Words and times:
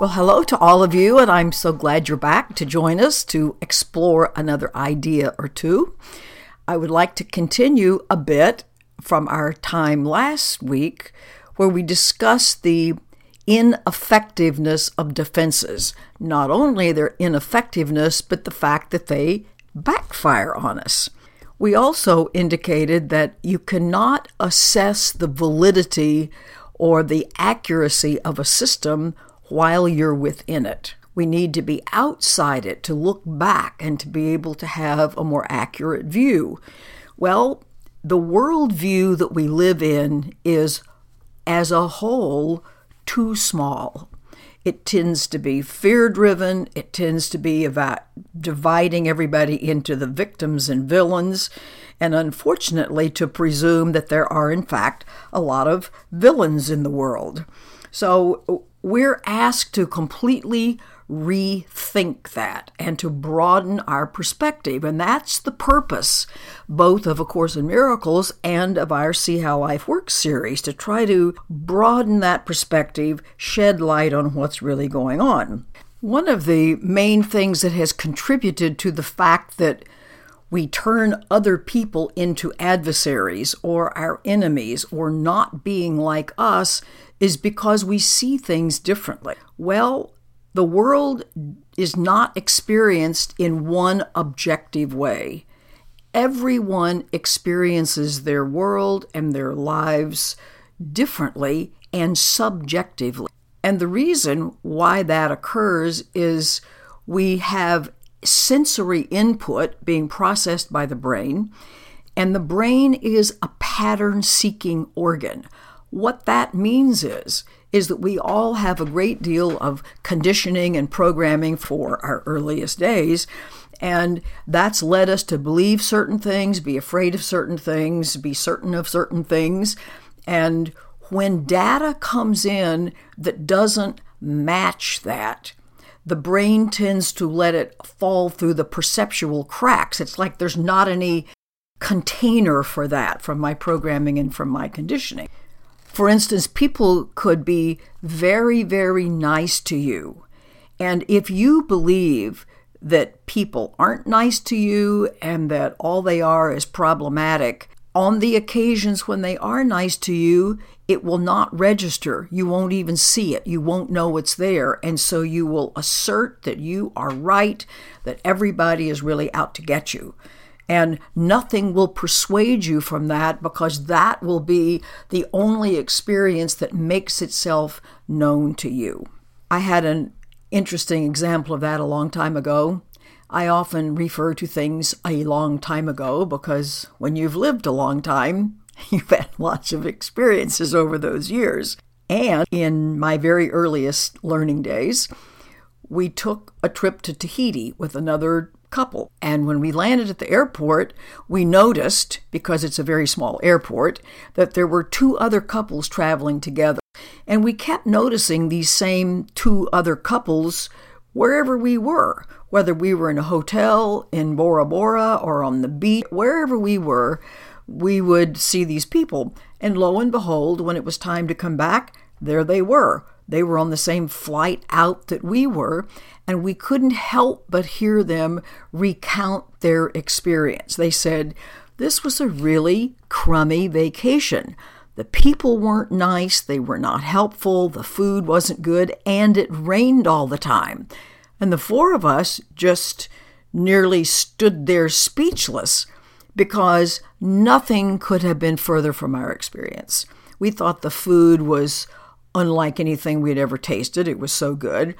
Well, 0.00 0.08
hello 0.08 0.42
to 0.44 0.56
all 0.56 0.82
of 0.82 0.94
you, 0.94 1.18
and 1.18 1.30
I'm 1.30 1.52
so 1.52 1.74
glad 1.74 2.08
you're 2.08 2.16
back 2.16 2.56
to 2.56 2.64
join 2.64 2.98
us 2.98 3.22
to 3.24 3.56
explore 3.60 4.32
another 4.34 4.74
idea 4.74 5.34
or 5.38 5.46
two. 5.46 5.94
I 6.66 6.78
would 6.78 6.90
like 6.90 7.14
to 7.16 7.22
continue 7.22 8.06
a 8.08 8.16
bit 8.16 8.64
from 8.98 9.28
our 9.28 9.52
time 9.52 10.06
last 10.06 10.62
week 10.62 11.12
where 11.56 11.68
we 11.68 11.82
discussed 11.82 12.62
the 12.62 12.94
ineffectiveness 13.46 14.88
of 14.96 15.12
defenses. 15.12 15.92
Not 16.18 16.50
only 16.50 16.92
their 16.92 17.14
ineffectiveness, 17.18 18.22
but 18.22 18.44
the 18.44 18.50
fact 18.50 18.92
that 18.92 19.08
they 19.08 19.44
backfire 19.74 20.54
on 20.54 20.78
us. 20.78 21.10
We 21.58 21.74
also 21.74 22.30
indicated 22.32 23.10
that 23.10 23.36
you 23.42 23.58
cannot 23.58 24.28
assess 24.40 25.12
the 25.12 25.28
validity 25.28 26.30
or 26.72 27.02
the 27.02 27.30
accuracy 27.36 28.18
of 28.22 28.38
a 28.38 28.46
system 28.46 29.14
while 29.50 29.88
you're 29.88 30.14
within 30.14 30.66
it. 30.66 30.94
We 31.14 31.26
need 31.26 31.52
to 31.54 31.62
be 31.62 31.82
outside 31.92 32.64
it 32.64 32.82
to 32.84 32.94
look 32.94 33.22
back 33.26 33.76
and 33.80 33.98
to 34.00 34.08
be 34.08 34.28
able 34.28 34.54
to 34.54 34.66
have 34.66 35.16
a 35.18 35.24
more 35.24 35.46
accurate 35.50 36.06
view. 36.06 36.60
Well, 37.16 37.62
the 38.02 38.18
worldview 38.18 39.18
that 39.18 39.34
we 39.34 39.48
live 39.48 39.82
in 39.82 40.32
is, 40.44 40.82
as 41.46 41.70
a 41.70 41.88
whole, 41.88 42.64
too 43.04 43.34
small. 43.34 44.08
It 44.64 44.86
tends 44.86 45.26
to 45.28 45.38
be 45.38 45.62
fear 45.62 46.08
driven. 46.08 46.68
It 46.74 46.92
tends 46.92 47.28
to 47.30 47.38
be 47.38 47.64
about 47.64 48.00
dividing 48.38 49.08
everybody 49.08 49.56
into 49.68 49.96
the 49.96 50.06
victims 50.06 50.68
and 50.68 50.88
villains, 50.88 51.50
and 51.98 52.14
unfortunately, 52.14 53.10
to 53.10 53.26
presume 53.26 53.92
that 53.92 54.08
there 54.08 54.30
are, 54.32 54.52
in 54.52 54.62
fact, 54.62 55.04
a 55.32 55.40
lot 55.40 55.66
of 55.66 55.90
villains 56.12 56.70
in 56.70 56.82
the 56.82 56.90
world. 56.90 57.44
So 57.90 58.64
we're 58.82 59.20
asked 59.26 59.74
to 59.74 59.86
completely 59.86 60.78
rethink 61.10 62.30
that 62.30 62.70
and 62.78 62.98
to 62.98 63.10
broaden 63.10 63.80
our 63.80 64.06
perspective. 64.06 64.84
And 64.84 65.00
that's 65.00 65.40
the 65.40 65.50
purpose, 65.50 66.26
both 66.68 67.04
of 67.06 67.18
A 67.18 67.24
Course 67.24 67.56
in 67.56 67.66
Miracles 67.66 68.32
and 68.44 68.78
of 68.78 68.92
our 68.92 69.12
See 69.12 69.38
How 69.38 69.58
Life 69.58 69.88
Works 69.88 70.14
series, 70.14 70.62
to 70.62 70.72
try 70.72 71.04
to 71.06 71.34
broaden 71.48 72.20
that 72.20 72.46
perspective, 72.46 73.22
shed 73.36 73.80
light 73.80 74.12
on 74.12 74.34
what's 74.34 74.62
really 74.62 74.86
going 74.86 75.20
on. 75.20 75.66
One 76.00 76.28
of 76.28 76.46
the 76.46 76.76
main 76.76 77.22
things 77.22 77.60
that 77.62 77.72
has 77.72 77.92
contributed 77.92 78.78
to 78.78 78.92
the 78.92 79.02
fact 79.02 79.58
that 79.58 79.84
we 80.48 80.66
turn 80.66 81.24
other 81.30 81.58
people 81.58 82.10
into 82.16 82.52
adversaries 82.58 83.54
or 83.62 83.96
our 83.96 84.20
enemies 84.24 84.84
or 84.90 85.10
not 85.10 85.62
being 85.62 85.96
like 85.98 86.32
us 86.38 86.82
is 87.20 87.36
because 87.36 87.84
we 87.84 87.98
see 87.98 88.36
things 88.38 88.78
differently. 88.78 89.36
Well, 89.58 90.14
the 90.54 90.64
world 90.64 91.24
is 91.76 91.96
not 91.96 92.36
experienced 92.36 93.34
in 93.38 93.66
one 93.66 94.04
objective 94.14 94.92
way. 94.92 95.46
Everyone 96.12 97.04
experiences 97.12 98.24
their 98.24 98.44
world 98.44 99.06
and 99.14 99.32
their 99.32 99.54
lives 99.54 100.34
differently 100.92 101.72
and 101.92 102.18
subjectively. 102.18 103.30
And 103.62 103.78
the 103.78 103.86
reason 103.86 104.56
why 104.62 105.02
that 105.02 105.30
occurs 105.30 106.04
is 106.14 106.60
we 107.06 107.36
have 107.38 107.92
sensory 108.24 109.02
input 109.02 109.84
being 109.84 110.08
processed 110.08 110.72
by 110.72 110.86
the 110.86 110.96
brain, 110.96 111.52
and 112.16 112.34
the 112.34 112.40
brain 112.40 112.94
is 112.94 113.36
a 113.42 113.48
pattern 113.58 114.22
seeking 114.22 114.88
organ. 114.94 115.46
What 115.90 116.26
that 116.26 116.54
means 116.54 117.04
is 117.04 117.44
is 117.72 117.88
that 117.88 118.00
we 118.00 118.18
all 118.18 118.54
have 118.54 118.80
a 118.80 118.84
great 118.84 119.22
deal 119.22 119.56
of 119.58 119.82
conditioning 120.02 120.76
and 120.76 120.90
programming 120.90 121.56
for 121.56 122.04
our 122.04 122.22
earliest 122.26 122.78
days. 122.78 123.26
And 123.80 124.20
that's 124.46 124.82
led 124.82 125.08
us 125.08 125.22
to 125.24 125.38
believe 125.38 125.80
certain 125.80 126.18
things, 126.18 126.60
be 126.60 126.76
afraid 126.76 127.14
of 127.14 127.22
certain 127.22 127.56
things, 127.56 128.16
be 128.16 128.34
certain 128.34 128.74
of 128.74 128.88
certain 128.88 129.24
things. 129.24 129.76
And 130.26 130.72
when 131.10 131.44
data 131.44 131.94
comes 131.94 132.44
in 132.44 132.92
that 133.16 133.46
doesn't 133.46 134.00
match 134.20 135.00
that, 135.02 135.52
the 136.04 136.16
brain 136.16 136.70
tends 136.70 137.12
to 137.12 137.28
let 137.28 137.54
it 137.54 137.74
fall 137.84 138.28
through 138.28 138.54
the 138.54 138.64
perceptual 138.64 139.44
cracks. 139.44 140.00
It's 140.00 140.18
like 140.18 140.38
there's 140.38 140.56
not 140.56 140.88
any 140.88 141.26
container 141.78 142.62
for 142.62 142.86
that 142.88 143.22
from 143.22 143.38
my 143.38 143.54
programming 143.54 144.18
and 144.18 144.34
from 144.34 144.48
my 144.48 144.68
conditioning. 144.68 145.28
For 145.92 146.08
instance, 146.08 146.46
people 146.46 147.10
could 147.14 147.44
be 147.44 147.78
very, 148.02 148.62
very 148.62 149.08
nice 149.08 149.60
to 149.60 149.76
you. 149.76 150.24
And 150.78 151.04
if 151.08 151.28
you 151.28 151.62
believe 151.62 152.46
that 152.80 153.26
people 153.26 153.74
aren't 153.78 154.06
nice 154.06 154.40
to 154.40 154.56
you 154.56 155.10
and 155.20 155.50
that 155.50 155.76
all 155.78 156.00
they 156.00 156.22
are 156.22 156.52
is 156.52 156.64
problematic, 156.64 157.68
on 157.94 158.20
the 158.20 158.36
occasions 158.36 159.08
when 159.08 159.20
they 159.20 159.36
are 159.38 159.64
nice 159.64 159.96
to 159.98 160.14
you, 160.14 160.58
it 160.86 161.02
will 161.04 161.18
not 161.18 161.56
register. 161.58 162.28
You 162.30 162.46
won't 162.46 162.72
even 162.72 162.96
see 162.96 163.34
it. 163.34 163.46
You 163.46 163.60
won't 163.60 163.90
know 163.90 164.16
it's 164.16 164.34
there. 164.34 164.78
And 164.84 164.98
so 164.98 165.22
you 165.22 165.44
will 165.44 165.72
assert 165.74 166.44
that 166.44 166.58
you 166.58 166.92
are 166.94 167.10
right, 167.10 167.66
that 168.04 168.20
everybody 168.24 168.88
is 168.88 169.02
really 169.02 169.32
out 169.34 169.54
to 169.56 169.62
get 169.62 169.92
you. 169.92 170.14
And 170.68 170.98
nothing 171.16 171.74
will 171.74 171.88
persuade 171.88 172.64
you 172.64 172.80
from 172.80 173.08
that 173.08 173.42
because 173.42 173.86
that 173.86 174.22
will 174.22 174.40
be 174.40 174.82
the 175.08 175.26
only 175.32 175.76
experience 175.76 176.54
that 176.54 176.72
makes 176.72 177.20
itself 177.20 177.82
known 178.06 178.54
to 178.56 178.70
you. 178.70 179.04
I 179.50 179.58
had 179.58 179.84
an 179.84 180.12
interesting 180.50 181.04
example 181.04 181.54
of 181.54 181.60
that 181.60 181.80
a 181.80 181.84
long 181.84 182.10
time 182.10 182.36
ago. 182.36 182.82
I 183.28 183.46
often 183.46 183.94
refer 183.94 184.34
to 184.34 184.46
things 184.46 184.94
a 185.04 185.24
long 185.24 185.58
time 185.58 185.88
ago 185.88 186.24
because 186.24 186.86
when 186.98 187.16
you've 187.16 187.36
lived 187.36 187.66
a 187.66 187.72
long 187.72 188.02
time, 188.02 188.60
you've 188.90 189.10
had 189.10 189.28
lots 189.38 189.72
of 189.72 189.86
experiences 189.86 190.74
over 190.74 190.98
those 190.98 191.30
years. 191.30 191.76
And 192.08 192.46
in 192.50 192.98
my 192.98 193.16
very 193.16 193.50
earliest 193.52 194.22
learning 194.24 194.62
days, 194.62 195.08
we 195.88 196.08
took 196.08 196.54
a 196.62 196.68
trip 196.68 197.02
to 197.02 197.12
Tahiti 197.12 197.74
with 197.78 197.94
another 197.94 198.52
couple. 198.70 199.10
And 199.20 199.46
when 199.46 199.60
we 199.60 199.72
landed 199.72 200.10
at 200.10 200.18
the 200.18 200.30
airport, 200.30 200.94
we 201.28 201.44
noticed, 201.44 202.20
because 202.30 202.64
it's 202.64 202.78
a 202.78 202.84
very 202.84 203.06
small 203.06 203.40
airport, 203.42 204.00
that 204.34 204.54
there 204.54 204.66
were 204.66 204.82
two 204.82 205.18
other 205.18 205.40
couples 205.40 205.88
traveling 205.88 206.40
together. 206.40 206.80
And 207.26 207.44
we 207.44 207.52
kept 207.52 207.86
noticing 207.86 208.48
these 208.48 208.70
same 208.70 209.26
two 209.34 209.68
other 209.72 209.96
couples 209.96 210.68
wherever 211.12 211.56
we 211.56 211.76
were, 211.76 212.24
whether 212.50 212.74
we 212.74 212.94
were 212.94 213.10
in 213.10 213.18
a 213.18 213.22
hotel 213.22 214.08
in 214.12 214.36
Bora 214.36 214.64
Bora 214.64 215.16
or 215.16 215.42
on 215.42 215.62
the 215.62 215.68
beach, 215.68 216.04
wherever 216.10 216.58
we 216.58 216.78
were, 216.78 217.20
we 217.66 218.00
would 218.00 218.36
see 218.36 218.64
these 218.64 218.84
people. 218.84 219.34
And 219.60 219.76
lo 219.76 220.00
and 220.00 220.10
behold, 220.10 220.60
when 220.60 220.76
it 220.76 220.84
was 220.84 220.98
time 220.98 221.28
to 221.28 221.34
come 221.34 221.56
back, 221.56 221.96
there 222.20 222.44
they 222.44 222.62
were. 222.62 223.04
They 223.30 223.42
were 223.44 223.58
on 223.58 223.70
the 223.70 223.76
same 223.76 224.08
flight 224.08 224.64
out 224.70 225.06
that 225.06 225.24
we 225.24 225.46
were, 225.46 225.86
and 226.26 226.42
we 226.42 226.52
couldn't 226.52 226.90
help 226.90 227.46
but 227.48 227.66
hear 227.66 228.02
them 228.02 228.42
recount 228.72 229.60
their 229.60 229.86
experience. 229.94 230.74
They 230.74 230.90
said, 230.90 231.34
This 231.76 232.02
was 232.02 232.20
a 232.20 232.26
really 232.26 232.96
crummy 233.08 233.68
vacation. 233.68 234.56
The 234.96 235.04
people 235.04 235.58
weren't 235.58 235.92
nice, 235.92 236.40
they 236.40 236.58
were 236.58 236.78
not 236.78 237.02
helpful, 237.02 237.68
the 237.68 237.84
food 237.84 238.26
wasn't 238.26 238.62
good, 238.62 238.94
and 239.06 239.36
it 239.36 239.48
rained 239.48 240.06
all 240.08 240.26
the 240.26 240.36
time. 240.36 240.88
And 241.38 241.52
the 241.52 241.56
four 241.56 241.94
of 241.94 242.04
us 242.04 242.40
just 242.54 243.08
nearly 243.52 244.02
stood 244.02 244.66
there 244.66 244.88
speechless 244.88 245.86
because 246.34 247.00
nothing 247.20 247.98
could 247.98 248.22
have 248.22 248.38
been 248.38 248.56
further 248.56 248.92
from 248.92 249.14
our 249.14 249.30
experience. 249.30 250.04
We 250.38 250.50
thought 250.50 250.82
the 250.82 250.90
food 250.90 251.42
was 251.42 251.86
unlike 252.34 252.80
anything 252.80 253.20
we 253.20 253.30
had 253.30 253.38
ever 253.38 253.58
tasted, 253.58 254.08
it 254.08 254.18
was 254.18 254.32
so 254.32 254.54
good 254.54 254.94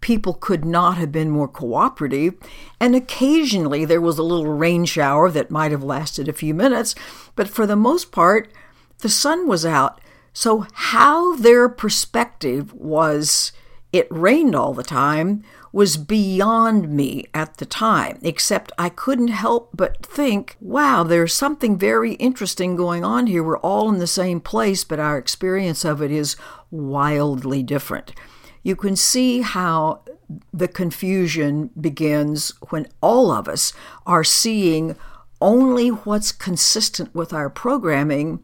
people 0.00 0.34
could 0.34 0.64
not 0.64 0.96
have 0.98 1.10
been 1.10 1.30
more 1.30 1.48
cooperative, 1.48 2.34
and 2.80 2.94
occasionally 2.94 3.84
there 3.84 4.00
was 4.00 4.18
a 4.18 4.22
little 4.22 4.46
rain 4.46 4.84
shower 4.84 5.30
that 5.30 5.50
might 5.50 5.72
have 5.72 5.82
lasted 5.82 6.28
a 6.28 6.32
few 6.32 6.54
minutes, 6.54 6.94
but 7.34 7.48
for 7.48 7.66
the 7.66 7.76
most 7.76 8.12
part, 8.12 8.52
the 8.98 9.08
sun 9.08 9.48
was 9.48 9.64
out. 9.64 10.00
So, 10.32 10.66
how 10.72 11.34
their 11.36 11.68
perspective 11.68 12.72
was 12.74 13.52
it 13.96 14.08
rained 14.10 14.54
all 14.54 14.74
the 14.74 14.82
time 14.82 15.42
was 15.72 15.96
beyond 15.96 16.88
me 16.88 17.26
at 17.34 17.58
the 17.58 17.66
time, 17.66 18.18
except 18.22 18.72
I 18.78 18.88
couldn't 18.88 19.28
help 19.28 19.70
but 19.74 20.04
think, 20.06 20.56
wow, 20.60 21.02
there's 21.02 21.34
something 21.34 21.76
very 21.76 22.14
interesting 22.14 22.76
going 22.76 23.04
on 23.04 23.26
here. 23.26 23.42
We're 23.42 23.58
all 23.58 23.88
in 23.90 23.98
the 23.98 24.06
same 24.06 24.40
place, 24.40 24.84
but 24.84 24.98
our 24.98 25.18
experience 25.18 25.84
of 25.84 26.00
it 26.00 26.10
is 26.10 26.36
wildly 26.70 27.62
different 27.62 28.12
you 28.66 28.74
can 28.74 28.96
see 28.96 29.42
how 29.42 30.00
the 30.52 30.66
confusion 30.66 31.70
begins 31.80 32.52
when 32.70 32.84
all 33.00 33.30
of 33.30 33.46
us 33.46 33.72
are 34.04 34.24
seeing 34.24 34.96
only 35.40 35.88
what's 35.88 36.32
consistent 36.32 37.14
with 37.14 37.32
our 37.32 37.48
programming 37.48 38.42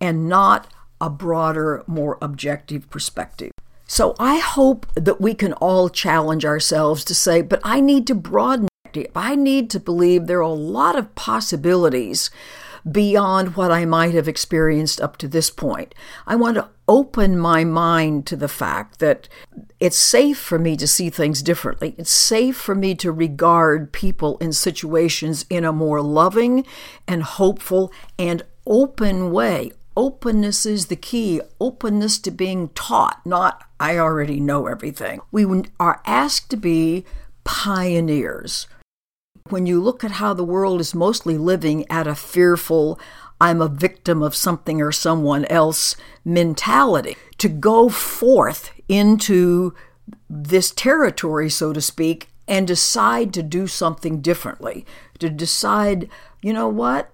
and 0.00 0.28
not 0.28 0.72
a 1.00 1.10
broader, 1.10 1.82
more 1.88 2.18
objective 2.22 2.88
perspective. 2.88 3.50
So 3.86 4.14
I 4.18 4.38
hope 4.38 4.86
that 4.94 5.20
we 5.20 5.34
can 5.34 5.52
all 5.54 5.88
challenge 5.88 6.44
ourselves 6.44 7.04
to 7.04 7.14
say, 7.14 7.42
but 7.42 7.60
I 7.62 7.80
need 7.80 8.06
to 8.08 8.14
broaden. 8.14 8.68
I 9.14 9.34
need 9.34 9.70
to 9.70 9.80
believe 9.80 10.26
there 10.26 10.38
are 10.38 10.42
a 10.42 10.48
lot 10.48 10.96
of 10.96 11.14
possibilities 11.14 12.30
beyond 12.90 13.56
what 13.56 13.70
I 13.70 13.84
might 13.84 14.14
have 14.14 14.28
experienced 14.28 15.00
up 15.00 15.16
to 15.18 15.28
this 15.28 15.50
point. 15.50 15.94
I 16.26 16.36
want 16.36 16.56
to 16.56 16.68
open 16.86 17.38
my 17.38 17.64
mind 17.64 18.26
to 18.26 18.36
the 18.36 18.48
fact 18.48 18.98
that 18.98 19.28
it's 19.80 19.96
safe 19.96 20.38
for 20.38 20.58
me 20.58 20.76
to 20.76 20.86
see 20.86 21.08
things 21.08 21.42
differently. 21.42 21.94
It's 21.96 22.10
safe 22.10 22.56
for 22.56 22.74
me 22.74 22.94
to 22.96 23.10
regard 23.10 23.92
people 23.92 24.36
in 24.38 24.52
situations 24.52 25.46
in 25.48 25.64
a 25.64 25.72
more 25.72 26.02
loving 26.02 26.66
and 27.08 27.22
hopeful 27.22 27.90
and 28.18 28.42
open 28.66 29.32
way. 29.32 29.72
Openness 29.96 30.66
is 30.66 30.86
the 30.86 30.96
key. 30.96 31.40
Openness 31.60 32.18
to 32.18 32.30
being 32.30 32.68
taught, 32.70 33.24
not 33.24 33.62
I 33.84 33.98
already 33.98 34.40
know 34.40 34.66
everything. 34.66 35.20
We 35.30 35.44
are 35.78 36.00
asked 36.06 36.48
to 36.48 36.56
be 36.56 37.04
pioneers. 37.44 38.66
When 39.50 39.66
you 39.66 39.78
look 39.78 40.02
at 40.02 40.12
how 40.12 40.32
the 40.32 40.42
world 40.42 40.80
is 40.80 40.94
mostly 40.94 41.36
living 41.36 41.84
at 41.90 42.06
a 42.06 42.14
fearful, 42.14 42.98
I'm 43.42 43.60
a 43.60 43.68
victim 43.68 44.22
of 44.22 44.34
something 44.34 44.80
or 44.80 44.90
someone 44.90 45.44
else 45.50 45.96
mentality, 46.24 47.18
to 47.36 47.50
go 47.50 47.90
forth 47.90 48.70
into 48.88 49.74
this 50.30 50.70
territory, 50.70 51.50
so 51.50 51.74
to 51.74 51.82
speak, 51.82 52.30
and 52.48 52.66
decide 52.66 53.34
to 53.34 53.42
do 53.42 53.66
something 53.66 54.22
differently, 54.22 54.86
to 55.18 55.28
decide, 55.28 56.08
you 56.40 56.54
know 56.54 56.68
what? 56.68 57.10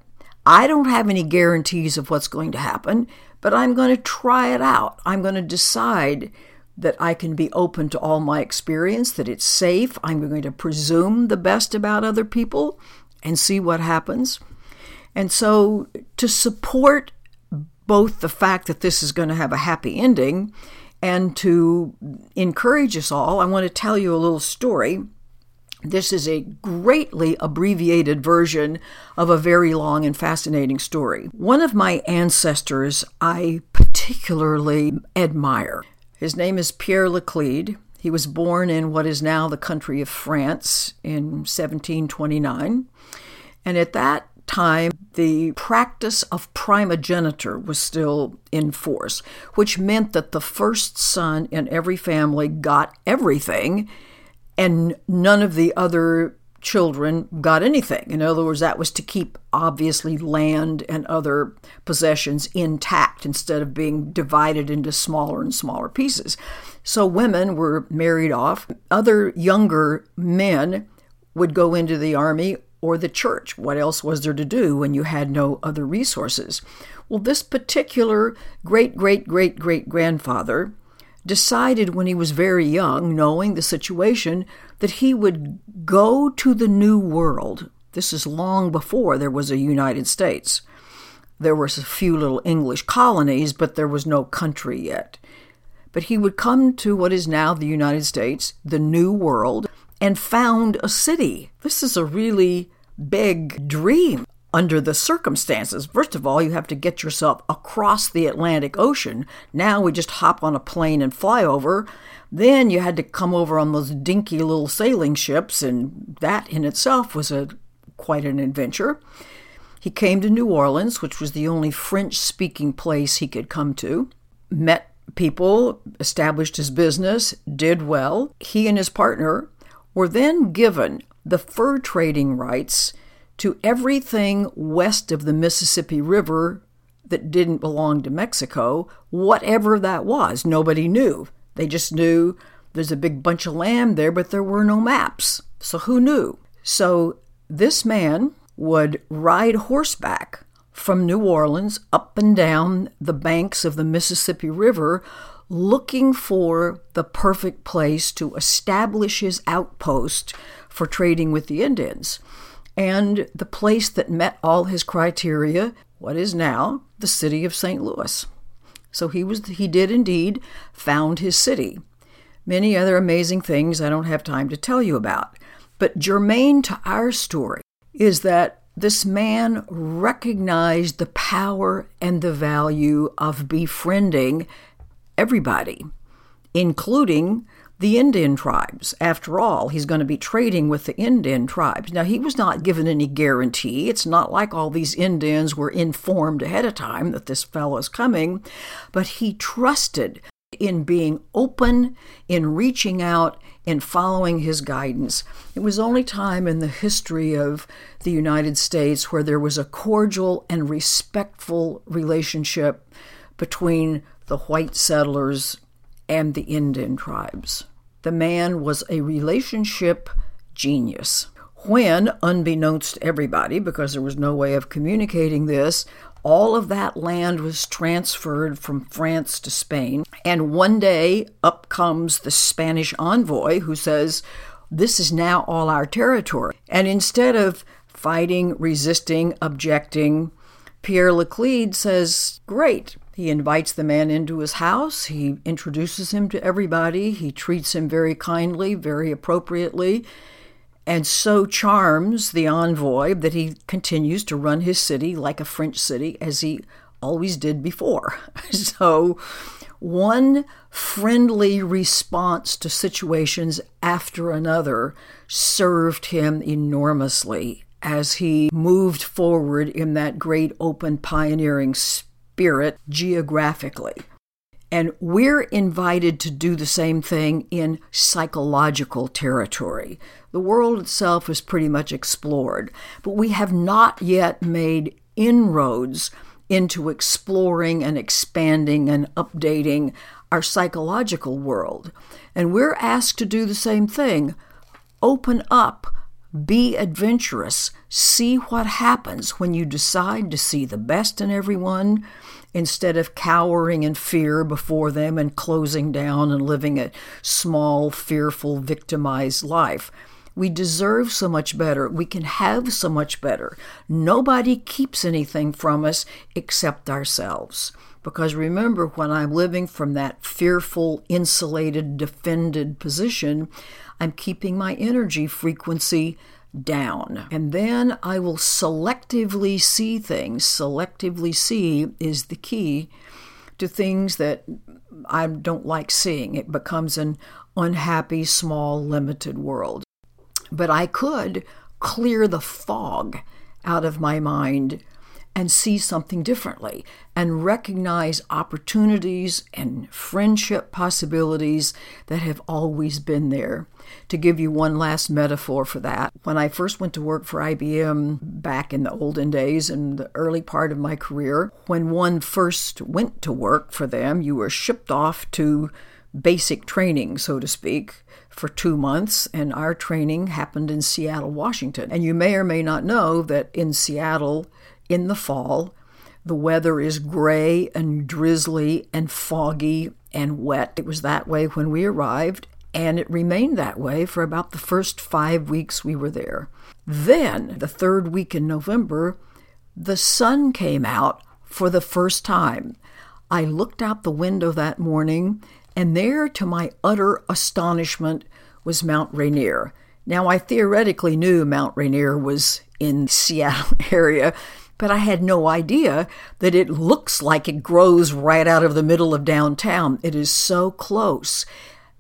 I 0.46 0.69
don't 0.69 0.88
have 0.88 1.11
any 1.11 1.25
guarantees 1.25 1.99
of 1.99 2.11
what's 2.11 2.28
going 2.28 2.52
to 2.52 2.58
happen, 2.58 3.08
but 3.40 3.52
I'm 3.52 3.75
going 3.75 3.90
to 3.90 4.00
try 4.00 4.55
it 4.55 4.62
out. 4.62 5.00
I'm 5.05 5.20
going 5.20 5.34
to 5.34 5.43
decide 5.43 6.31
that 6.81 6.97
I 6.99 7.15
can 7.15 7.35
be 7.35 7.53
open 7.53 7.88
to 7.91 7.99
all 7.99 8.21
my 8.21 8.41
experience, 8.41 9.12
that 9.12 9.29
it's 9.29 9.44
safe. 9.44 9.99
I'm 10.03 10.27
going 10.29 10.43
to 10.43 10.53
presume 10.53 11.29
the 11.29 11.37
best 11.37 11.75
about 11.75 12.05
other 12.05 12.25
people 12.25 12.79
and 13.23 13.38
see 13.38 13.61
what 13.61 13.81
happens. 13.81 14.41
And 15.15 15.31
so, 15.31 15.88
to 16.17 16.29
support 16.29 17.12
both 17.87 18.21
the 18.21 18.29
fact 18.29 18.67
that 18.67 18.81
this 18.81 19.03
is 19.03 19.12
going 19.12 19.29
to 19.29 19.35
have 19.35 19.53
a 19.53 19.59
happy 19.59 19.99
ending 19.99 20.53
and 21.03 21.37
to 21.38 21.97
encourage 22.37 22.97
us 22.97 23.11
all, 23.11 23.41
I 23.41 23.47
want 23.47 23.65
to 23.65 23.71
tell 23.71 23.99
you 23.99 24.15
a 24.15 24.19
little 24.19 24.41
story. 24.41 25.03
This 25.82 26.12
is 26.12 26.29
a 26.29 26.43
greatly 26.62 27.37
abbreviated 27.41 28.23
version 28.23 28.79
of 29.17 29.31
a 29.31 29.38
very 29.38 29.75
long 29.75 30.05
and 30.05 30.17
fascinating 30.17 30.79
story. 30.79 31.27
One 31.32 31.62
of 31.62 31.75
my 31.75 32.03
ancestors 32.06 33.05
I 33.21 33.62
particularly 33.73 34.93
admire. 35.17 35.82
His 36.20 36.37
name 36.37 36.58
is 36.58 36.70
Pierre 36.70 37.08
Laclede. 37.08 37.78
He 37.99 38.11
was 38.11 38.26
born 38.26 38.69
in 38.69 38.93
what 38.93 39.06
is 39.06 39.22
now 39.22 39.49
the 39.49 39.56
country 39.56 40.02
of 40.02 40.08
France 40.08 40.93
in 41.02 41.46
1729. 41.46 42.87
And 43.64 43.78
at 43.78 43.94
that 43.94 44.28
time, 44.46 44.93
the 45.14 45.52
practice 45.52 46.22
of 46.25 46.52
primogeniture 46.52 47.58
was 47.58 47.78
still 47.78 48.38
in 48.52 48.70
force, 48.70 49.20
which 49.55 49.78
meant 49.78 50.12
that 50.12 50.32
the 50.32 50.43
first 50.43 50.99
son 50.99 51.49
in 51.50 51.67
every 51.70 51.96
family 51.96 52.49
got 52.49 52.99
everything, 53.06 53.88
and 54.58 54.96
none 55.08 55.40
of 55.40 55.55
the 55.55 55.72
other 55.75 56.37
children 56.61 57.29
got 57.41 57.62
anything. 57.62 58.07
In 58.11 58.23
other 58.23 58.45
words, 58.45 58.61
that 58.61 58.79
was 58.79 58.91
to 58.93 59.03
keep 59.03 59.39
obviously 59.53 60.19
land 60.19 60.85
and 60.89 61.07
other 61.07 61.55
possessions 61.85 62.49
intact 62.55 63.25
instead 63.25 63.62
of 63.62 63.75
being 63.75 64.12
divided 64.12 64.71
into 64.71 64.93
smaller 64.93 65.41
and 65.41 65.55
smaller 65.55 65.89
pieces. 65.89 66.37
So 66.83 67.07
women 67.07 67.57
were 67.57 67.87
married 67.91 68.33
off. 68.33 68.69
Other 68.91 69.33
younger 69.37 70.05
men 70.17 70.89
would 71.35 71.55
go 71.55 71.75
into 71.75 71.97
the 71.97 72.15
army 72.15 72.57
or 72.81 72.97
the 72.97 73.09
church. 73.09 73.59
What 73.59 73.77
else 73.77 74.03
was 74.03 74.23
there 74.23 74.33
to 74.33 74.45
do 74.45 74.77
when 74.77 74.95
you 74.95 75.05
had 75.05 75.31
no 75.31 75.59
other 75.63 75.87
resources? 75.87 76.63
Well, 77.09 77.19
this 77.19 77.43
particular 77.43 78.37
great 78.65 78.97
great 78.97 79.27
great 79.27 79.59
great 79.59 79.89
grandfather 79.89 80.73
decided 81.27 81.95
when 81.95 82.06
he 82.06 82.15
was 82.15 82.31
very 82.31 82.67
young, 82.67 83.15
knowing 83.15 83.55
the 83.55 83.63
situation, 83.63 84.47
that 84.81 84.93
he 84.93 85.15
would 85.15 85.61
go 85.85 86.29
to 86.29 86.53
the 86.53 86.69
New 86.69 86.99
World. 86.99 87.71
This 87.93 88.12
is 88.12 88.27
long 88.27 88.71
before 88.71 89.17
there 89.17 89.31
was 89.31 89.50
a 89.50 89.56
United 89.56 90.06
States. 90.06 90.62
There 91.38 91.56
was 91.56 91.79
a 91.79 91.85
few 91.85 92.17
little 92.17 92.43
English 92.44 92.82
colonies, 92.82 93.53
but 93.53 93.75
there 93.75 93.88
was 93.88 94.05
no 94.05 94.25
country 94.25 94.81
yet. 94.81 95.19
But 95.93 96.05
he 96.05 96.19
would 96.19 96.37
come 96.37 96.75
to 96.77 96.94
what 96.94 97.12
is 97.12 97.27
now 97.27 97.55
the 97.55 97.67
United 97.67 98.05
States, 98.05 98.55
the 98.65 98.79
New 98.79 99.12
World, 99.12 99.69
and 100.00 100.19
found 100.19 100.79
a 100.82 100.88
city. 100.88 101.50
This 101.62 101.82
is 101.82 101.97
a 101.97 102.05
really 102.05 102.71
big 103.09 103.67
dream 103.67 104.27
under 104.53 104.81
the 104.81 104.94
circumstances. 104.94 105.87
First 105.87 106.15
of 106.15 106.27
all, 106.27 106.43
you 106.43 106.53
have 106.53 106.67
to 106.69 106.75
get 106.75 107.03
yourself 107.03 107.43
across 107.49 108.09
the 108.09 108.27
Atlantic 108.27 108.79
Ocean. 108.79 109.27
Now 109.53 109.81
we 109.81 109.93
just 109.93 110.11
hop 110.11 110.43
on 110.43 110.56
a 110.56 110.61
plane 110.61 111.03
and 111.03 111.15
fly 111.15 111.44
over. 111.44 111.87
Then 112.32 112.71
you 112.71 112.81
had 112.81 112.97
to 112.97 113.03
come 113.03 113.35
over 113.35 113.59
on 113.59 113.73
those 113.73 113.91
dinky 113.91 114.38
little 114.38 114.69
sailing 114.69 115.15
ships, 115.15 115.62
and 115.62 116.17
that 116.21 116.49
in 116.49 116.65
itself 116.65 117.15
was 117.15 117.31
a 117.31 117.49
quite 117.97 118.25
an 118.25 118.38
adventure. 118.38 119.00
He 119.81 119.91
came 119.91 120.21
to 120.21 120.31
New 120.31 120.47
Orleans, 120.47 121.03
which 121.03 121.21
was 121.21 121.32
the 121.32 121.49
only 121.49 121.71
French 121.71 122.19
speaking 122.19 122.73
place 122.73 123.17
he 123.17 123.27
could 123.27 123.49
come 123.49 123.75
to, 123.75 124.11
met 124.50 124.91
people, 125.15 125.81
established 125.99 126.56
his 126.56 126.71
business, 126.71 127.35
did 127.55 127.82
well. 127.82 128.35
He 128.41 128.69
and 128.69 128.79
his 128.79 128.88
partner 128.88 129.49
were 129.94 130.09
then 130.09 130.53
given 130.53 131.03
the 131.25 131.38
fur 131.38 131.79
trading 131.79 132.37
rights 132.37 132.93
to 133.38 133.59
everything 133.65 134.50
west 134.55 135.11
of 135.11 135.25
the 135.25 135.32
Mississippi 135.32 136.00
River 136.00 136.62
that 137.06 137.31
didn't 137.31 137.59
belong 137.59 138.03
to 138.03 138.11
Mexico, 138.11 138.87
whatever 139.11 139.79
that 139.79 140.05
was. 140.05 140.44
Nobody 140.44 140.88
knew. 140.88 141.27
They 141.55 141.67
just 141.67 141.94
knew 141.94 142.37
there's 142.73 142.93
a 142.93 142.97
big 142.97 143.23
bunch 143.23 143.47
of 143.47 143.55
land 143.55 143.97
there, 143.97 144.12
but 144.12 144.31
there 144.31 144.43
were 144.43 144.64
no 144.64 144.81
maps. 144.81 145.43
So 145.58 145.79
who 145.79 146.00
knew? 146.00 146.38
So 146.62 147.19
this 147.49 147.85
man 147.85 148.32
would 148.56 149.00
ride 149.08 149.56
horseback 149.56 150.44
from 150.70 151.06
New 151.06 151.20
Orleans 151.20 151.81
up 151.93 152.17
and 152.17 152.34
down 152.34 152.91
the 153.01 153.13
banks 153.13 153.65
of 153.65 153.77
the 153.77 153.84
Mississippi 153.84 154.48
River 154.48 155.03
looking 155.48 156.13
for 156.13 156.81
the 156.94 157.03
perfect 157.03 157.65
place 157.65 158.13
to 158.13 158.34
establish 158.36 159.20
his 159.20 159.43
outpost 159.46 160.32
for 160.69 160.86
trading 160.86 161.32
with 161.32 161.48
the 161.48 161.63
Indians 161.63 162.20
and 162.77 163.29
the 163.34 163.44
place 163.44 163.89
that 163.89 164.08
met 164.08 164.39
all 164.43 164.65
his 164.65 164.84
criteria, 164.84 165.75
what 165.98 166.17
is 166.17 166.34
now 166.34 166.82
the 166.98 167.06
city 167.06 167.44
of 167.44 167.55
St. 167.55 167.82
Louis. 167.82 168.25
So 168.93 169.09
he 169.09 169.25
was 169.25 169.47
he 169.47 169.69
did 169.69 169.91
indeed 169.91 170.41
found 170.73 171.19
his 171.19 171.37
city. 171.37 171.79
Many 172.47 172.77
other 172.77 172.97
amazing 172.97 173.43
things 173.43 173.81
I 173.81 173.89
don't 173.89 174.05
have 174.05 174.25
time 174.25 174.49
to 174.49 174.56
tell 174.56 174.82
you 174.82 174.97
about. 174.97 175.39
But 175.79 175.99
germane 175.99 176.63
to 176.63 176.81
our 176.85 177.13
story 177.13 177.63
is 177.94 178.20
that 178.20 178.63
this 178.77 179.05
man 179.05 179.65
recognized 179.69 180.99
the 180.99 181.06
power 181.06 181.89
and 182.01 182.23
the 182.23 182.32
value 182.32 183.13
of 183.19 183.49
befriending 183.49 184.47
everybody, 185.19 185.85
including 186.55 187.47
the 187.81 187.99
Indian 187.99 188.37
tribes. 188.37 188.94
After 189.01 189.41
all, 189.41 189.70
he's 189.70 189.87
going 189.87 190.01
to 190.01 190.05
be 190.05 190.19
trading 190.19 190.69
with 190.69 190.84
the 190.84 190.96
Indian 190.99 191.46
tribes. 191.46 191.94
Now, 191.94 192.05
he 192.05 192.19
was 192.19 192.37
not 192.37 192.63
given 192.63 192.87
any 192.87 193.06
guarantee. 193.06 193.89
It's 193.89 194.05
not 194.05 194.31
like 194.31 194.53
all 194.53 194.69
these 194.69 194.94
Indians 194.94 195.56
were 195.56 195.70
informed 195.70 196.43
ahead 196.43 196.67
of 196.67 196.75
time 196.75 197.13
that 197.13 197.25
this 197.25 197.43
fellow 197.43 197.79
is 197.79 197.89
coming, 197.89 198.44
but 198.93 199.06
he 199.06 199.32
trusted 199.32 200.20
in 200.58 200.84
being 200.84 201.20
open, 201.34 201.96
in 202.29 202.55
reaching 202.55 203.01
out, 203.01 203.41
in 203.65 203.81
following 203.81 204.41
his 204.41 204.60
guidance. 204.60 205.25
It 205.55 205.60
was 205.60 205.79
only 205.79 206.05
time 206.05 206.46
in 206.46 206.58
the 206.58 206.67
history 206.67 207.34
of 207.34 207.67
the 208.03 208.10
United 208.10 208.58
States 208.58 209.10
where 209.10 209.22
there 209.22 209.41
was 209.41 209.56
a 209.56 209.65
cordial 209.65 210.44
and 210.51 210.69
respectful 210.69 211.82
relationship 211.87 212.87
between 213.39 214.03
the 214.27 214.37
white 214.39 214.77
settlers 214.77 215.56
and 216.10 216.34
the 216.34 216.43
Indian 216.43 216.96
tribes. 216.96 217.65
The 218.03 218.13
man 218.13 218.63
was 218.63 218.83
a 218.89 219.01
relationship 219.03 220.09
genius. 220.55 221.27
When, 221.67 222.11
unbeknownst 222.23 222.95
to 222.95 223.05
everybody, 223.05 223.59
because 223.59 223.93
there 223.93 224.03
was 224.03 224.17
no 224.17 224.35
way 224.35 224.55
of 224.55 224.71
communicating 224.71 225.45
this, 225.45 225.85
all 226.23 226.57
of 226.57 226.69
that 226.69 226.97
land 226.97 227.41
was 227.41 227.67
transferred 227.67 228.59
from 228.59 228.87
France 228.87 229.41
to 229.41 229.51
Spain. 229.51 230.05
And 230.25 230.53
one 230.53 230.79
day 230.79 231.27
up 231.43 231.69
comes 231.69 232.21
the 232.21 232.31
Spanish 232.31 232.95
envoy 232.99 233.61
who 233.61 233.75
says, 233.75 234.23
This 234.71 234.99
is 234.99 235.13
now 235.13 235.45
all 235.47 235.69
our 235.69 235.87
territory. 235.87 236.57
And 236.69 236.87
instead 236.87 237.37
of 237.37 237.65
fighting, 237.87 238.55
resisting, 238.59 239.35
objecting, 239.43 240.31
Pierre 240.83 241.13
Laclede 241.13 241.75
says, 241.75 242.41
Great. 242.47 242.97
He 243.20 243.29
invites 243.29 243.72
the 243.72 243.84
man 243.84 244.10
into 244.10 244.39
his 244.39 244.55
house. 244.55 245.05
He 245.05 245.36
introduces 245.44 246.10
him 246.10 246.31
to 246.31 246.43
everybody. 246.43 247.10
He 247.10 247.31
treats 247.31 247.74
him 247.74 247.86
very 247.86 248.15
kindly, 248.15 248.74
very 248.74 249.10
appropriately, 249.10 250.06
and 250.86 251.06
so 251.06 251.44
charms 251.44 252.32
the 252.32 252.46
envoy 252.46 253.12
that 253.12 253.34
he 253.34 253.56
continues 253.67 254.24
to 254.24 254.36
run 254.36 254.62
his 254.62 254.79
city 254.79 255.15
like 255.15 255.39
a 255.39 255.44
French 255.44 255.77
city 255.77 256.17
as 256.19 256.41
he 256.41 256.65
always 257.03 257.36
did 257.36 257.62
before. 257.62 258.19
so, 258.53 259.19
one 259.81 260.46
friendly 260.70 261.62
response 261.62 262.56
to 262.56 262.70
situations 262.70 263.60
after 263.82 264.31
another 264.31 264.94
served 265.29 266.06
him 266.06 266.41
enormously 266.41 267.65
as 267.82 268.15
he 268.15 268.48
moved 268.50 269.03
forward 269.03 269.69
in 269.69 269.93
that 269.93 270.19
great 270.19 270.56
open 270.58 270.96
pioneering 270.96 271.74
spirit 272.41 272.79
geographically. 272.89 273.93
And 274.73 274.93
we're 274.99 275.43
invited 275.43 276.19
to 276.20 276.31
do 276.31 276.56
the 276.56 276.65
same 276.65 277.03
thing 277.03 277.47
in 277.51 277.79
psychological 277.91 279.09
territory. 279.09 280.01
The 280.32 280.41
world 280.41 280.81
itself 280.81 281.29
is 281.29 281.43
pretty 281.43 281.69
much 281.69 281.93
explored, 281.93 282.73
but 283.03 283.11
we 283.11 283.29
have 283.29 283.53
not 283.53 284.01
yet 284.01 284.41
made 284.41 284.99
inroads 285.17 286.11
into 286.49 286.89
exploring 286.89 287.85
and 287.85 287.99
expanding 287.99 288.89
and 288.89 289.15
updating 289.17 289.93
our 290.32 290.41
psychological 290.41 291.39
world. 291.39 291.93
And 292.35 292.55
we're 292.55 292.77
asked 292.81 293.19
to 293.19 293.27
do 293.27 293.44
the 293.44 293.55
same 293.55 293.87
thing 293.87 294.35
open 295.03 295.43
up, 295.51 295.87
be 296.32 296.77
adventurous, 296.77 297.72
see 297.89 298.37
what 298.37 298.67
happens 298.67 299.41
when 299.41 299.53
you 299.53 299.65
decide 299.65 300.31
to 300.31 300.39
see 300.39 300.65
the 300.65 300.79
best 300.79 301.20
in 301.20 301.31
everyone 301.31 302.06
instead 302.55 302.96
of 302.96 303.15
cowering 303.15 303.82
in 303.82 303.94
fear 303.94 304.44
before 304.44 304.91
them 304.91 305.19
and 305.19 305.37
closing 305.37 305.91
down 305.93 306.31
and 306.31 306.43
living 306.43 306.79
a 306.79 306.91
small, 307.22 307.91
fearful, 307.91 308.60
victimized 308.60 309.43
life. 309.43 309.91
We 310.37 310.49
deserve 310.49 311.10
so 311.13 311.29
much 311.29 311.58
better. 311.58 311.89
We 311.89 312.06
can 312.06 312.22
have 312.22 312.72
so 312.72 312.89
much 312.89 313.20
better. 313.20 313.56
Nobody 313.89 314.56
keeps 314.56 315.05
anything 315.05 315.53
from 315.53 315.84
us 315.84 316.06
except 316.34 316.89
ourselves. 316.89 317.72
Because 318.03 318.34
remember, 318.34 318.87
when 318.87 319.10
I'm 319.10 319.32
living 319.32 319.67
from 319.67 319.93
that 319.94 320.25
fearful, 320.25 321.05
insulated, 321.08 321.99
defended 321.99 322.79
position, 322.79 323.49
I'm 324.01 324.13
keeping 324.13 324.57
my 324.57 324.75
energy 324.75 325.27
frequency 325.27 326.17
down. 326.59 327.29
And 327.31 327.53
then 327.53 327.99
I 328.03 328.19
will 328.19 328.37
selectively 328.37 329.61
see 329.61 329.99
things. 329.99 330.45
Selectively 330.45 331.35
see 331.35 331.89
is 332.01 332.25
the 332.25 332.37
key 332.37 332.89
to 333.59 333.69
things 333.69 334.17
that 334.17 334.45
I 335.07 335.27
don't 335.27 335.67
like 335.67 335.91
seeing. 335.91 336.35
It 336.35 336.51
becomes 336.51 336.99
an 336.99 337.19
unhappy, 337.57 338.25
small, 338.25 338.83
limited 338.83 339.39
world. 339.39 339.85
But 340.51 340.71
I 340.71 340.87
could 340.87 341.45
clear 341.79 342.27
the 342.27 342.41
fog 342.41 343.19
out 343.65 343.85
of 343.85 344.01
my 344.01 344.19
mind 344.19 344.83
and 345.35 345.51
see 345.51 345.79
something 345.79 346.23
differently 346.23 346.85
and 347.15 347.45
recognize 347.45 348.21
opportunities 348.31 349.45
and 349.55 349.93
friendship 349.93 350.73
possibilities 350.73 351.73
that 352.07 352.21
have 352.21 352.43
always 352.49 352.99
been 352.99 353.29
there. 353.29 353.69
To 354.09 354.17
give 354.17 354.41
you 354.41 354.51
one 354.51 354.77
last 354.77 355.09
metaphor 355.09 355.65
for 355.65 355.81
that, 355.81 356.13
when 356.25 356.37
I 356.37 356.49
first 356.49 356.81
went 356.81 356.93
to 356.94 357.03
work 357.03 357.25
for 357.25 357.41
IBM 357.41 358.19
back 358.23 358.73
in 358.73 358.82
the 358.82 358.93
olden 358.93 359.31
days 359.31 359.70
in 359.70 359.97
the 359.97 360.11
early 360.15 360.43
part 360.43 360.73
of 360.73 360.79
my 360.79 360.97
career, 360.97 361.53
when 361.67 361.91
one 361.91 362.20
first 362.20 362.81
went 362.81 363.23
to 363.23 363.32
work 363.32 363.73
for 363.73 363.87
them, 363.87 364.23
you 364.23 364.37
were 364.37 364.51
shipped 364.51 364.91
off 364.91 365.31
to 365.32 365.70
basic 366.19 366.67
training, 366.67 367.19
so 367.19 367.39
to 367.39 367.47
speak, 367.47 368.05
for 368.29 368.49
two 368.49 368.77
months, 368.77 369.29
and 369.32 369.53
our 369.53 369.75
training 369.75 370.29
happened 370.29 370.70
in 370.70 370.82
Seattle, 370.82 371.31
Washington. 371.31 371.91
And 371.93 372.03
you 372.03 372.15
may 372.15 372.35
or 372.35 372.44
may 372.44 372.63
not 372.63 372.85
know 372.85 373.23
that 373.23 373.51
in 373.55 373.73
Seattle, 373.73 374.47
in 374.89 375.06
the 375.06 375.15
fall, 375.15 375.75
the 376.25 376.35
weather 376.35 376.81
is 376.81 376.99
gray 376.99 377.70
and 377.75 378.06
drizzly 378.06 378.89
and 378.93 379.11
foggy 379.11 379.93
and 380.13 380.44
wet. 380.44 380.73
It 380.77 380.85
was 380.85 381.03
that 381.03 381.29
way 381.29 381.47
when 381.47 381.70
we 381.70 381.85
arrived, 381.85 382.47
and 382.72 382.98
it 382.98 383.10
remained 383.10 383.58
that 383.58 383.79
way 383.79 384.06
for 384.06 384.22
about 384.22 384.53
the 384.53 384.58
first 384.58 385.00
five 385.00 385.50
weeks 385.50 385.84
we 385.84 385.96
were 385.96 386.10
there. 386.10 386.48
Then, 386.86 387.58
the 387.58 387.69
third 387.69 388.08
week 388.08 388.34
in 388.34 388.46
November, 388.46 389.19
the 389.77 389.96
sun 389.96 390.53
came 390.53 390.84
out 390.84 391.22
for 391.44 391.69
the 391.69 391.81
first 391.81 392.24
time. 392.24 392.77
I 393.31 393.44
looked 393.44 393.82
out 393.82 394.03
the 394.03 394.10
window 394.10 394.53
that 394.53 394.79
morning 394.79 395.43
and 395.77 395.96
there, 395.96 396.29
to 396.29 396.46
my 396.46 396.70
utter 396.82 397.22
astonishment, 397.29 398.24
was 398.65 398.84
Mount 398.84 399.10
Rainier. 399.12 399.72
Now, 400.05 400.27
I 400.27 400.39
theoretically 400.39 401.17
knew 401.17 401.44
Mount 401.44 401.77
Rainier 401.77 402.19
was 402.19 402.62
in 402.79 403.08
Seattle 403.08 403.77
area, 403.91 404.34
but 404.79 404.91
I 404.91 404.96
had 404.96 405.22
no 405.22 405.46
idea 405.46 406.08
that 406.41 406.55
it 406.55 406.70
looks 406.70 407.22
like 407.22 407.46
it 407.46 407.62
grows 407.62 408.12
right 408.12 408.46
out 408.46 408.65
of 408.65 408.74
the 408.74 408.82
middle 408.82 409.15
of 409.15 409.24
downtown. 409.24 409.98
It 410.03 410.15
is 410.15 410.31
so 410.31 410.70
close 410.70 411.46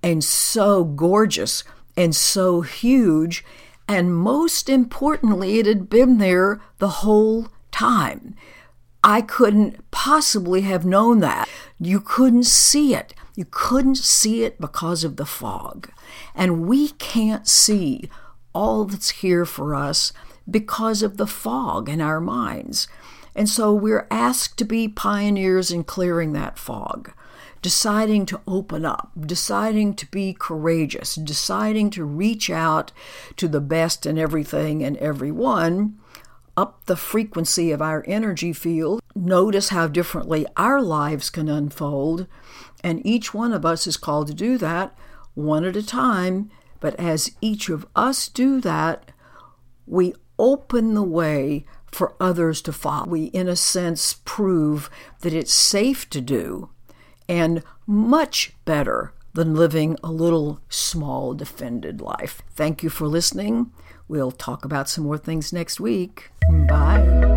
and 0.02 0.22
so 0.24 0.84
gorgeous 0.84 1.64
and 1.96 2.14
so 2.14 2.60
huge. 2.62 3.44
And 3.88 4.14
most 4.14 4.68
importantly, 4.68 5.58
it 5.58 5.66
had 5.66 5.90
been 5.90 6.18
there 6.18 6.60
the 6.78 6.88
whole 6.88 7.48
time. 7.70 8.34
I 9.02 9.22
couldn't 9.22 9.90
possibly 9.90 10.62
have 10.62 10.84
known 10.84 11.20
that. 11.20 11.48
You 11.78 12.00
couldn't 12.00 12.44
see 12.44 12.94
it. 12.94 13.14
You 13.34 13.46
couldn't 13.50 13.96
see 13.96 14.44
it 14.44 14.60
because 14.60 15.04
of 15.04 15.16
the 15.16 15.26
fog. 15.26 15.90
And 16.34 16.66
we 16.66 16.88
can't 16.90 17.48
see 17.48 18.10
all 18.52 18.84
that's 18.84 19.10
here 19.10 19.46
for 19.46 19.74
us 19.74 20.12
because 20.50 21.02
of 21.02 21.16
the 21.16 21.26
fog 21.26 21.88
in 21.88 22.00
our 22.00 22.20
minds. 22.20 22.88
And 23.34 23.48
so 23.48 23.72
we're 23.72 24.06
asked 24.10 24.58
to 24.58 24.64
be 24.64 24.88
pioneers 24.88 25.70
in 25.70 25.84
clearing 25.84 26.32
that 26.32 26.58
fog, 26.58 27.12
deciding 27.62 28.26
to 28.26 28.40
open 28.46 28.84
up, 28.84 29.10
deciding 29.18 29.94
to 29.94 30.10
be 30.10 30.32
courageous, 30.32 31.14
deciding 31.14 31.90
to 31.90 32.04
reach 32.04 32.48
out 32.50 32.92
to 33.36 33.48
the 33.48 33.60
best 33.60 34.06
in 34.06 34.18
everything 34.18 34.82
and 34.82 34.96
everyone, 34.96 35.98
up 36.56 36.84
the 36.86 36.96
frequency 36.96 37.70
of 37.70 37.80
our 37.80 38.04
energy 38.06 38.52
field, 38.52 39.00
notice 39.14 39.70
how 39.70 39.86
differently 39.86 40.46
our 40.56 40.80
lives 40.80 41.30
can 41.30 41.48
unfold, 41.48 42.26
and 42.82 43.04
each 43.04 43.34
one 43.34 43.52
of 43.52 43.64
us 43.64 43.86
is 43.86 43.96
called 43.96 44.26
to 44.26 44.34
do 44.34 44.58
that 44.58 44.96
one 45.34 45.64
at 45.64 45.76
a 45.76 45.86
time. 45.86 46.50
But 46.80 46.98
as 46.98 47.32
each 47.40 47.68
of 47.68 47.86
us 47.94 48.28
do 48.28 48.60
that, 48.62 49.12
we 49.86 50.14
open 50.38 50.94
the 50.94 51.02
way 51.02 51.66
for 51.92 52.14
others 52.20 52.62
to 52.62 52.72
follow. 52.72 53.06
We, 53.06 53.24
in 53.26 53.48
a 53.48 53.56
sense, 53.56 54.14
prove 54.24 54.88
that 55.20 55.34
it's 55.34 55.52
safe 55.52 56.08
to 56.10 56.20
do 56.20 56.70
and 57.30 57.62
much 57.86 58.52
better 58.64 59.12
than 59.34 59.54
living 59.54 59.96
a 60.02 60.10
little 60.10 60.60
small 60.68 61.32
defended 61.32 62.00
life. 62.00 62.42
Thank 62.50 62.82
you 62.82 62.90
for 62.90 63.06
listening. 63.06 63.70
We'll 64.08 64.32
talk 64.32 64.64
about 64.64 64.88
some 64.88 65.04
more 65.04 65.18
things 65.18 65.52
next 65.52 65.78
week. 65.78 66.30
Bye. 66.68 67.29